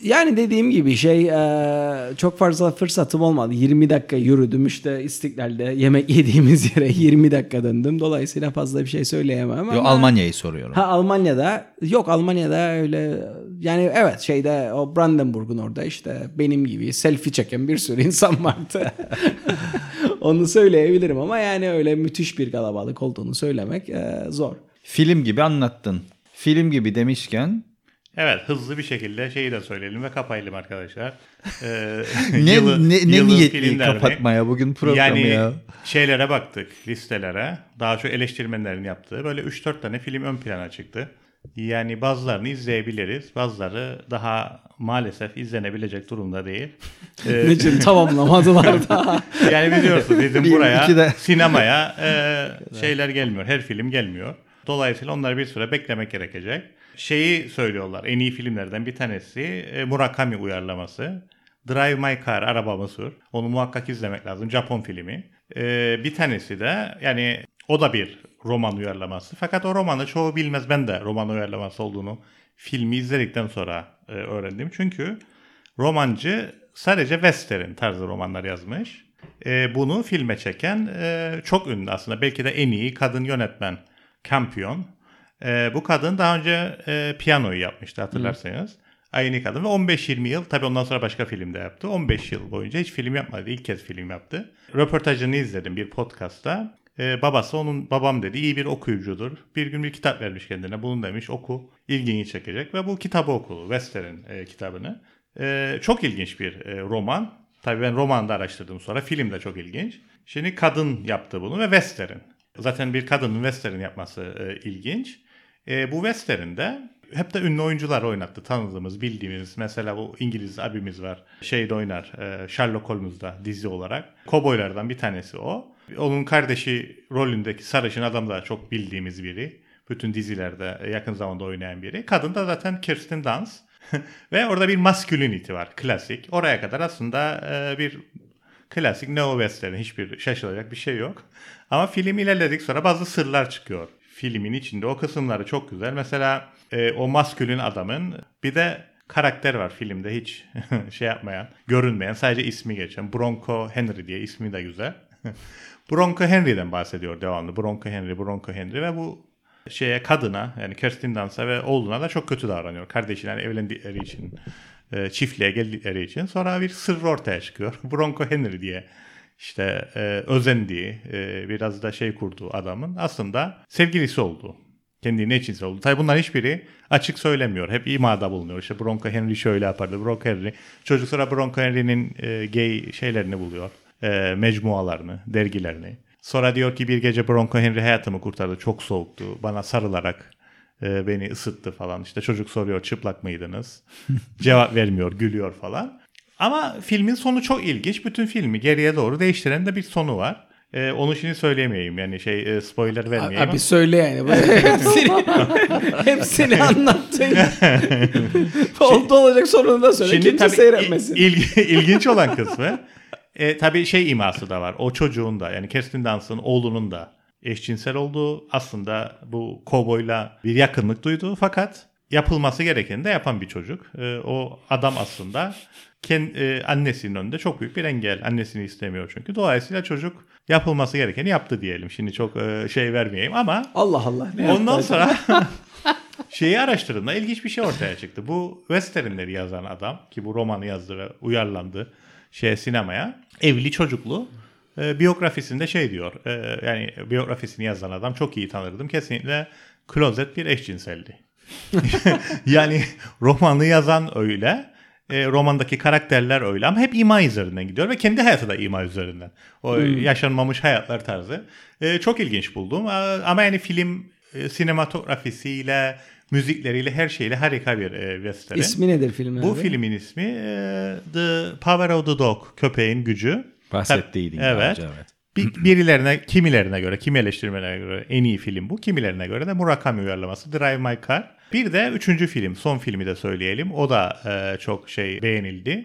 [0.03, 3.55] Yani dediğim gibi şey e, çok fazla fırsatım olmadı.
[3.55, 8.01] 20 dakika yürüdüm işte İstiklal'de yemek yediğimiz yere 20 dakika döndüm.
[8.01, 9.75] Dolayısıyla fazla bir şey söyleyemem ama.
[9.75, 10.75] Yo, Almanya'yı soruyorum.
[10.75, 13.23] Ha Almanya'da yok Almanya'da öyle
[13.61, 18.93] yani evet şeyde o Brandenburg'un orada işte benim gibi selfie çeken bir sürü insan vardı.
[20.21, 24.57] Onu söyleyebilirim ama yani öyle müthiş bir kalabalık olduğunu söylemek e, zor.
[24.83, 26.01] Film gibi anlattın.
[26.33, 27.65] Film gibi demişken
[28.17, 31.13] Evet hızlı bir şekilde şeyi de söyleyelim ve kapayalım arkadaşlar.
[31.63, 32.03] Ee,
[32.33, 35.53] ne yılı- ne, ne niyetli kapatmaya bugün programı yani ya.
[35.85, 37.59] şeylere baktık listelere.
[37.81, 41.11] Daha çok eleştirmenlerin yaptığı böyle 3-4 tane film ön plana çıktı.
[41.57, 43.35] Yani bazılarını izleyebiliriz.
[43.37, 46.69] Bazıları daha maalesef izlenebilecek durumda değil.
[47.29, 49.23] Ee, Niçin tamamlamadılar da.
[49.53, 53.45] yani biliyorsun bizim Bir, buraya de- sinemaya e, şeyler gelmiyor.
[53.47, 54.35] Her film gelmiyor.
[54.67, 56.63] Dolayısıyla onları bir süre beklemek gerekecek.
[56.97, 58.05] Şeyi söylüyorlar.
[58.05, 61.29] En iyi filmlerden bir tanesi e, Murakami uyarlaması.
[61.69, 63.13] Drive My Car, Arabamı Sür.
[63.33, 64.51] Onu muhakkak izlemek lazım.
[64.51, 65.31] Japon filmi.
[65.57, 69.37] Ee, bir tanesi de yani o da bir roman uyarlaması.
[69.37, 70.69] Fakat o romanı çoğu bilmez.
[70.69, 72.21] Ben de roman uyarlaması olduğunu
[72.57, 74.71] filmi izledikten sonra e, öğrendim.
[74.77, 75.19] Çünkü
[75.79, 79.07] romancı sadece western tarzı romanlar yazmış.
[79.47, 82.21] E, bunu filme çeken e, çok ünlü aslında.
[82.21, 83.79] Belki de en iyi kadın yönetmen
[84.31, 84.96] Campion.
[85.45, 88.71] E, bu kadın daha önce e, piyanoyu yapmıştı hatırlarsanız.
[88.73, 88.87] Hı.
[89.13, 91.89] Aynı kadın ve 15-20 yıl tabii ondan sonra başka filmde yaptı.
[91.89, 93.51] 15 yıl boyunca hiç film yapmadı.
[93.51, 94.51] İlk kez film yaptı.
[94.75, 96.79] Röportajını izledim bir podcastta.
[96.99, 99.33] Ee, babası onun babam dedi iyi bir okuyucudur.
[99.57, 100.83] Bir gün bir kitap vermiş kendine.
[100.83, 101.71] Bunu demiş oku.
[101.89, 103.61] ilgini çekecek ve bu kitabı oku.
[103.63, 105.03] Western e, kitabını.
[105.41, 107.35] E, çok ilginç bir e, roman.
[107.63, 109.01] Tabii ben romanda araştırdım sonra.
[109.01, 110.01] Film de çok ilginç.
[110.27, 112.19] Şimdi kadın yaptı bunu ve western.
[112.59, 115.21] Zaten bir kadının western yapması e, ilginç.
[115.69, 118.43] E, bu western'de hep de ünlü oyuncular oynattı.
[118.43, 119.59] Tanıdığımız, bildiğimiz.
[119.59, 121.23] Mesela bu İngiliz abimiz var.
[121.41, 122.13] Şeyde oynar.
[122.19, 124.27] E, Sherlock Holmes'da dizi olarak.
[124.27, 125.69] Koboylardan bir tanesi o.
[125.99, 129.61] Onun kardeşi rolündeki sarışın adam da çok bildiğimiz biri.
[129.91, 132.07] Bütün dizilerde yakın zamanda oynayan biri.
[132.07, 133.65] Kadın da zaten Kirsten Dunst.
[134.33, 135.77] Ve orada bir masculinity var.
[135.77, 136.29] Klasik.
[136.31, 137.99] Oraya kadar aslında e, bir
[138.71, 139.77] klasik neo-western.
[139.77, 141.23] Hiçbir şaşılacak bir şey yok.
[141.71, 143.89] Ama film ilerledik sonra bazı sırlar çıkıyor.
[144.17, 145.93] Filmin içinde o kısımları çok güzel.
[145.93, 150.45] Mesela e, o maskülün adamın bir de karakter var filmde hiç
[150.91, 153.13] şey yapmayan, görünmeyen, sadece ismi geçen.
[153.13, 154.95] Bronco Henry diye ismi de güzel.
[155.91, 157.57] Bronco Henry'den bahsediyor devamlı.
[157.57, 159.27] Bronco Henry, Bronco Henry ve bu
[159.69, 162.89] şeye kadına yani Kirsten Dunst'a ve oğluna da çok kötü davranıyor.
[162.89, 164.35] Kardeşine evlendikleri için,
[164.93, 166.27] e, çiftliğe geldikleri için.
[166.27, 167.75] Sonra bir sır ortaya çıkıyor.
[167.85, 168.85] Bronco Henry diye
[169.39, 174.57] işte e, özendiği, e, biraz da şey kurduğu adamın aslında sevgilisi olduğu.
[175.03, 175.81] Kendi ne içinse oldu.
[175.81, 177.71] Tabi bunlar hiçbiri açık söylemiyor.
[177.71, 178.59] Hep imada bulunuyor.
[178.59, 180.05] İşte Bronco Henry şöyle yapardı.
[180.05, 180.53] Bronco Henry.
[180.85, 183.71] Çocuk sonra Bronco Henry'nin e, gay şeylerini buluyor
[184.03, 185.97] e, mecmualarını, dergilerini.
[186.23, 188.59] Sonra diyor ki bir gece Bronco Henry hayatımı kurtardı.
[188.59, 189.25] Çok soğuktu.
[189.43, 190.31] Bana sarılarak
[190.83, 192.03] e, beni ısıttı falan.
[192.03, 193.83] İşte çocuk soruyor çıplak mıydınız?
[194.41, 196.01] Cevap vermiyor, gülüyor falan.
[196.39, 198.05] Ama filmin sonu çok ilginç.
[198.05, 200.47] Bütün filmi geriye doğru değiştiren de bir sonu var.
[200.73, 203.51] Ee, onu şimdi söyleyemeyeyim yani şey e, spoiler vermeyeyim.
[203.51, 204.31] Abi söyle yani.
[204.63, 205.25] hepsini,
[206.05, 207.37] hepsini anlattın.
[208.81, 210.13] Oldu olacak sonunda söyle.
[210.13, 211.15] Şimdi Kimse tabii seyretmesin.
[211.15, 212.81] Il, ilginç olan kısmı
[213.37, 214.75] e, tabii şey iması da var.
[214.79, 221.03] O çocuğun da yani Kirsten Dunst'ın oğlunun da eşcinsel olduğu aslında bu kovboyla bir yakınlık
[221.03, 223.87] duyduğu fakat yapılması gerekeni de yapan bir çocuk.
[223.99, 225.55] E, o adam aslında
[226.03, 228.21] kendi, e, annesinin önünde çok büyük bir engel.
[228.25, 229.35] Annesini istemiyor çünkü.
[229.35, 231.91] Dolayısıyla çocuk yapılması gerekeni yaptı diyelim.
[231.91, 234.33] Şimdi çok e, şey vermeyeyim ama Allah Allah.
[234.37, 235.19] Ne ondan sonra
[236.31, 238.29] şeyi araştırdığımda ilginç bir şey ortaya çıktı.
[238.29, 241.93] Bu westernleri yazan adam ki bu romanı yazdı ve uyarlandı
[242.31, 244.29] şey sinemaya evli çocuklu
[244.79, 246.13] e, biyografisinde şey diyor.
[246.27, 248.89] E, yani biyografisini yazan adam çok iyi tanırdım.
[248.89, 249.49] Kesinlikle
[249.89, 251.26] klozet bir eşcinseldi.
[252.47, 252.85] yani
[253.23, 254.77] romanı yazan öyle.
[255.11, 259.31] E, romandaki karakterler öyle ama hep ima üzerinden gidiyor ve kendi hayatı da ima üzerinden.
[259.63, 260.03] O hmm.
[260.03, 261.45] yaşanmamış hayatlar tarzı.
[261.81, 262.87] E, çok ilginç buldum.
[263.25, 265.99] Ama yani film e, sinematografisiyle,
[266.31, 268.59] müzikleriyle, her şeyle harika bir e, western.
[268.59, 269.43] İsmi nedir filmin?
[269.43, 269.61] Bu abi?
[269.61, 273.45] filmin ismi e, The Power of the Dog, köpeğin gücü.
[273.73, 274.39] Bahsettiydin.
[274.39, 274.79] Evet.
[274.81, 275.07] evet.
[275.37, 278.77] Bir, birilerine, kimilerine göre, kimi eleştirmelere göre en iyi film bu.
[278.77, 281.36] Kimilerine göre de Murakami uyarlaması Drive My Car.
[281.53, 283.75] Bir de üçüncü film, son filmi de söyleyelim.
[283.75, 285.85] O da e, çok şey beğenildi.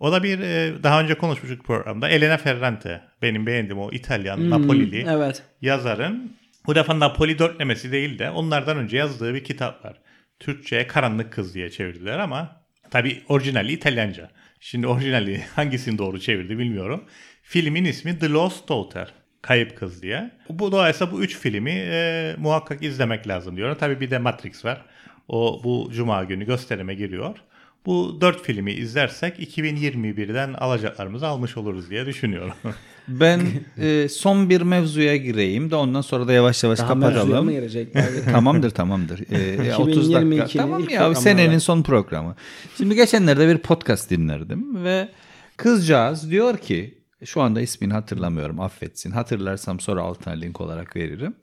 [0.00, 2.08] O da bir e, daha önce konuşmuştuk programda.
[2.08, 3.00] Elena Ferrante.
[3.22, 5.42] Benim beğendiğim o İtalyan, hmm, Napolili evet.
[5.62, 6.32] yazarın.
[6.66, 10.00] Bu defa Napoli dörtlemesi değil de onlardan önce yazdığı bir kitap var.
[10.40, 14.30] Türkçe'ye Karanlık Kız diye çevirdiler ama tabi orijinali İtalyanca.
[14.60, 17.04] Şimdi orijinali hangisini doğru çevirdi bilmiyorum.
[17.42, 19.08] Filmin ismi The Lost Daughter.
[19.42, 20.30] Kayıp Kız diye.
[20.48, 23.76] Bu dolayısıyla bu üç filmi e, muhakkak izlemek lazım diyor.
[23.78, 24.84] Tabii bir de Matrix var.
[25.28, 27.36] O bu cuma günü gösterime giriyor.
[27.86, 32.52] Bu dört filmi izlersek 2021'den alacaklarımızı almış oluruz diye düşünüyorum.
[33.08, 33.40] ben
[33.78, 37.44] e, son bir mevzuya gireyim de ondan sonra da yavaş yavaş Daha kapatalım.
[37.44, 37.88] mı girecek?
[38.32, 39.32] tamamdır tamamdır.
[39.32, 40.46] E, 30 dakika.
[40.46, 42.34] Tamam ya senenin son programı.
[42.76, 45.08] Şimdi geçenlerde bir podcast dinlerdim ve
[45.56, 49.10] kızcağız diyor ki şu anda ismini hatırlamıyorum affetsin.
[49.10, 51.34] Hatırlarsam sonra altına link olarak veririm.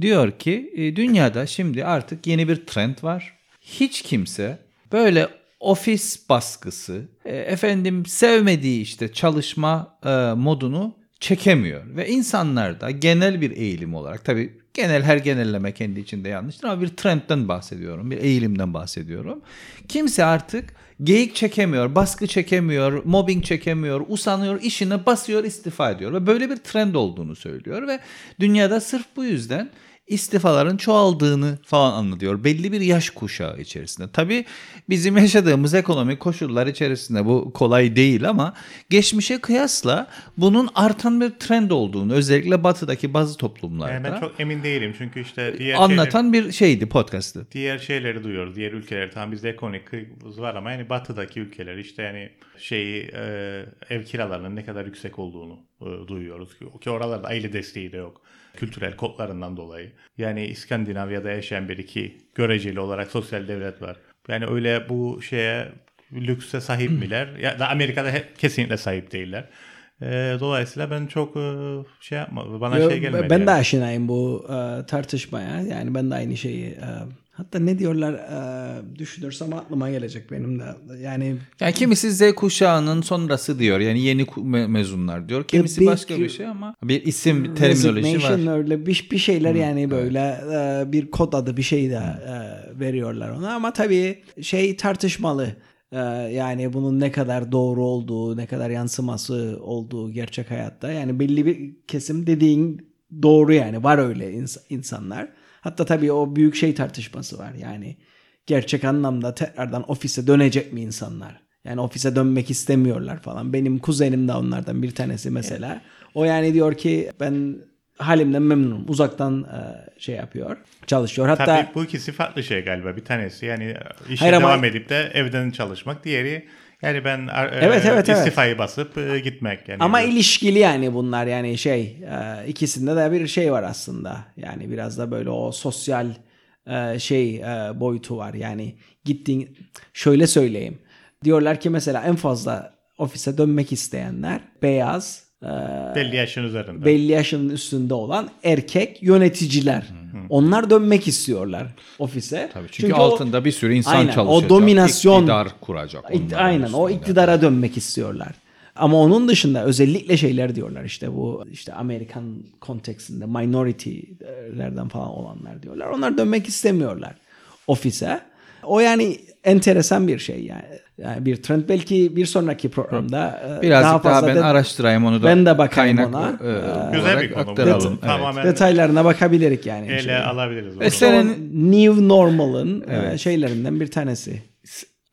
[0.00, 3.32] Diyor ki e, dünyada şimdi artık yeni bir trend var.
[3.60, 4.58] Hiç kimse
[4.92, 5.28] böyle
[5.60, 13.94] ofis baskısı, e, efendim sevmediği işte çalışma e, modunu çekemiyor ve insanlarda genel bir eğilim
[13.94, 18.10] olarak tabii genel her genelleme kendi içinde yanlıştır ama bir trendten bahsediyorum.
[18.10, 19.42] Bir eğilimden bahsediyorum.
[19.88, 26.12] Kimse artık geyik çekemiyor, baskı çekemiyor, mobbing çekemiyor, usanıyor, işine basıyor, istifa ediyor.
[26.12, 28.00] Ve böyle bir trend olduğunu söylüyor ve
[28.40, 29.70] dünyada sırf bu yüzden
[30.06, 32.44] istifaların çoğaldığını falan anlatıyor.
[32.44, 34.08] Belli bir yaş kuşağı içerisinde.
[34.12, 34.44] Tabii
[34.88, 38.54] bizim yaşadığımız ekonomik koşullar içerisinde bu kolay değil ama
[38.90, 44.62] geçmişe kıyasla bunun artan bir trend olduğunu özellikle batıdaki bazı toplumlarda Yani ben çok emin
[44.62, 47.46] değilim çünkü işte diğer anlatan bir şeydi podcast'ı.
[47.52, 48.56] diğer şeyleri duyuyoruz.
[48.56, 53.64] Diğer ülkeler tamam bizde ekonomik krizimiz var ama yani batıdaki ülkeler işte yani şeyi e,
[53.90, 58.20] ev kiralarının ne kadar yüksek olduğunu e, duyuyoruz ki, oralarda aile desteği de yok.
[58.56, 59.92] Kültürel kodlarından dolayı.
[60.18, 63.96] Yani İskandinavya'da yaşayan bir iki göreceli olarak sosyal devlet var.
[64.28, 65.72] Yani öyle bu şeye
[66.12, 67.28] lükse sahip miler?
[67.36, 69.44] Ya da Amerika'da he- kesinlikle sahip değiller.
[70.02, 71.42] E, dolayısıyla ben çok e,
[72.00, 73.30] şey yapma bana Yo, şey gelmedi.
[73.30, 73.46] Ben yani.
[73.46, 75.60] de aşinayım bu e, tartışmaya.
[75.60, 76.88] Yani ben de aynı şeyi e,
[77.36, 80.64] hatta ne diyorlar e, düşünürsem aklıma gelecek benim de.
[81.02, 83.80] Yani Yani kimisi Z kuşağının sonrası diyor.
[83.80, 84.26] Yani yeni
[84.68, 85.44] mezunlar diyor.
[85.44, 88.56] Kimisi bir- başka bir şey ama bir isim, bir terminoloji var.
[88.58, 92.34] öyle bir, bir şeyler yani böyle e, bir kod adı bir şey de e,
[92.80, 95.48] veriyorlar ona ama tabii şey tartışmalı.
[95.92, 95.98] E,
[96.32, 100.92] yani bunun ne kadar doğru olduğu, ne kadar yansıması olduğu gerçek hayatta.
[100.92, 102.88] Yani belli bir kesim dediğin
[103.22, 105.28] doğru yani var öyle ins- insanlar.
[105.64, 107.52] Hatta tabii o büyük şey tartışması var.
[107.58, 107.96] Yani
[108.46, 111.40] gerçek anlamda tekrardan ofise dönecek mi insanlar?
[111.64, 113.52] Yani ofise dönmek istemiyorlar falan.
[113.52, 115.80] Benim kuzenim de onlardan bir tanesi mesela.
[116.14, 117.56] O yani diyor ki ben
[117.98, 118.84] halimden memnunum.
[118.88, 119.60] Uzaktan e,
[120.00, 120.56] şey yapıyor.
[120.86, 121.28] Çalışıyor.
[121.28, 122.96] Hatta Tabii bu ikisi farklı şey galiba.
[122.96, 123.76] Bir tanesi yani
[124.10, 126.04] işe Hayır ama- devam edip de evden çalışmak.
[126.04, 126.48] Diğeri
[126.84, 128.08] yani ben e, Evet, evet, evet.
[128.08, 129.68] istifayı basıp e, gitmek.
[129.68, 134.24] Yani ama ilişkili yani bunlar yani şey e, ikisinde de bir şey var aslında.
[134.36, 136.06] Yani biraz da böyle o sosyal
[136.66, 138.34] e, şey e, boyutu var.
[138.34, 139.56] Yani gittiğin
[139.92, 140.78] şöyle söyleyeyim.
[141.24, 145.46] Diyorlar ki mesela en fazla ofise dönmek isteyenler beyaz e,
[145.94, 146.84] belli yaşın üzerinde.
[146.84, 149.84] belli yaşının üstünde olan erkek yöneticiler.
[150.28, 151.66] Onlar dönmek istiyorlar
[151.98, 152.50] ofise.
[152.52, 154.50] Tabii çünkü, altında bir sürü insan Aynen, çalışacak.
[154.50, 156.04] O dominasyon iktidar kuracak.
[156.36, 158.34] Aynen o iktidara dönmek istiyorlar.
[158.76, 165.86] Ama onun dışında özellikle şeyler diyorlar işte bu işte Amerikan kontekstinde minority'lerden falan olanlar diyorlar.
[165.86, 167.14] Onlar dönmek istemiyorlar
[167.66, 168.20] ofise.
[168.62, 170.64] O yani enteresan bir şey yani.
[170.98, 175.22] Yani bir trend belki bir sonraki programda e, Birazcık daha, fazla ben de- araştırayım onu
[175.22, 175.26] da.
[175.26, 176.28] Ben de bakayım kaynak, ona.
[176.28, 176.48] e,
[176.92, 177.50] Ee, Güzel bir konu.
[177.50, 177.92] aktaralım.
[177.92, 178.02] Evet.
[178.02, 179.86] Tamamen detaylarına bakabilirik yani.
[179.86, 180.16] ele Şey.
[180.16, 180.76] alabiliriz.
[180.80, 180.90] Ve bunu.
[180.90, 184.42] sen- O New Normal'ın e, şeylerinden bir tanesi.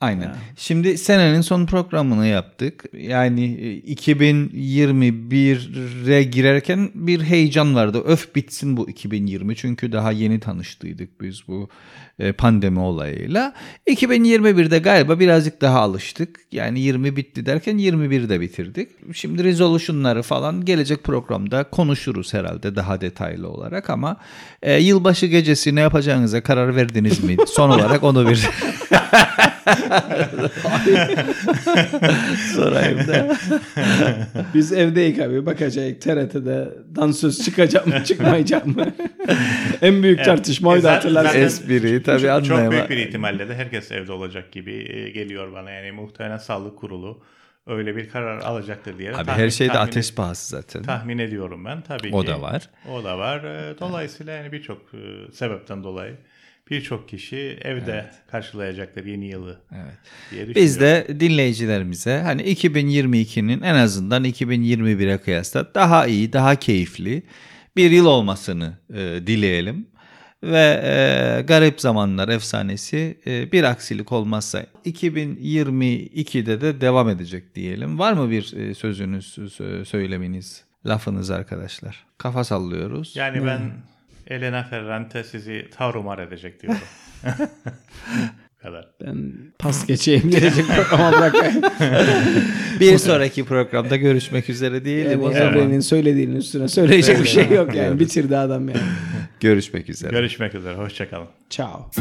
[0.02, 0.30] Aynen.
[0.58, 2.84] Şimdi senenin son programını yaptık.
[2.94, 3.94] Yani e,
[4.82, 8.02] 2021'e girerken bir heyecan vardı.
[8.06, 11.70] Öf bitsin bu 2020 çünkü daha yeni tanıştıydık biz bu
[12.11, 13.54] e, pandemi olayıyla.
[13.88, 16.40] 2021'de galiba birazcık daha alıştık.
[16.52, 18.90] Yani 20 bitti derken 21'de bitirdik.
[19.14, 24.18] Şimdi resolution'ları falan gelecek programda konuşuruz herhalde daha detaylı olarak ama
[24.62, 27.38] e, yılbaşı gecesi ne yapacağınıza karar verdiniz mi?
[27.48, 28.42] Son olarak onu bir
[32.56, 33.38] sorayım da.
[34.54, 38.86] Biz evdeyiz abi bakacağız TRT'de dansöz çıkacak mı çıkmayacak mı?
[39.82, 41.28] en büyük tartışma oydu E, zaten- hatırlarsın.
[41.30, 41.82] zaten Espriyi
[42.18, 45.72] tabii çok, anlayama- Çok büyük bir ihtimalle de herkes evde olacak gibi e, geliyor bana.
[45.72, 47.24] Yani muhtemelen sağlık kurulu
[47.68, 49.10] öyle bir karar alacaktır diye.
[49.16, 50.84] Abi tahmin- her şeyde tahmin- ateş pahası zaten.
[50.84, 52.16] Tahmin ediyorum ben tabii ki.
[52.16, 52.70] O da var.
[52.92, 53.44] O da var.
[53.44, 56.16] E, Dolayısıyla yani birçok e, sebepten dolayı
[56.72, 59.94] birçok kişi evde karşılayacaktır yeni yılı Evet.
[60.32, 60.56] diye.
[60.56, 67.24] Biz de dinleyicilerimize hani 2022'nin en azından 2021'e kıyasla daha iyi, daha keyifli
[67.76, 68.98] bir yıl olmasını e,
[69.28, 69.88] dileyelim.
[70.44, 78.00] Ve e, garip zamanlar efsanesi e, bir aksilik olmazsa 2022'de de devam edecek diyelim.
[78.00, 82.06] Var mı bir e, sözünüz, sö- söyleminiz, lafınız arkadaşlar?
[82.18, 83.16] Kafa sallıyoruz.
[83.16, 83.62] Yani ben
[84.28, 86.82] Elena Ferrante sizi tarumar edecek diyorum.
[88.62, 88.88] Kadar.
[89.06, 91.62] Ben pas geçeyim diyecek ama bırakayım.
[92.80, 95.80] Bir sonraki programda görüşmek üzere diyelim Yani o zaman.
[95.80, 98.00] Söylediğinin üstüne söyleyecek bir şey yok yani.
[98.00, 98.82] Bitirdi adam yani.
[99.42, 100.12] Görüşmek üzere.
[100.12, 100.76] Görüşmek üzere.
[100.76, 101.28] Hoşçakalın.
[101.50, 101.92] Ciao.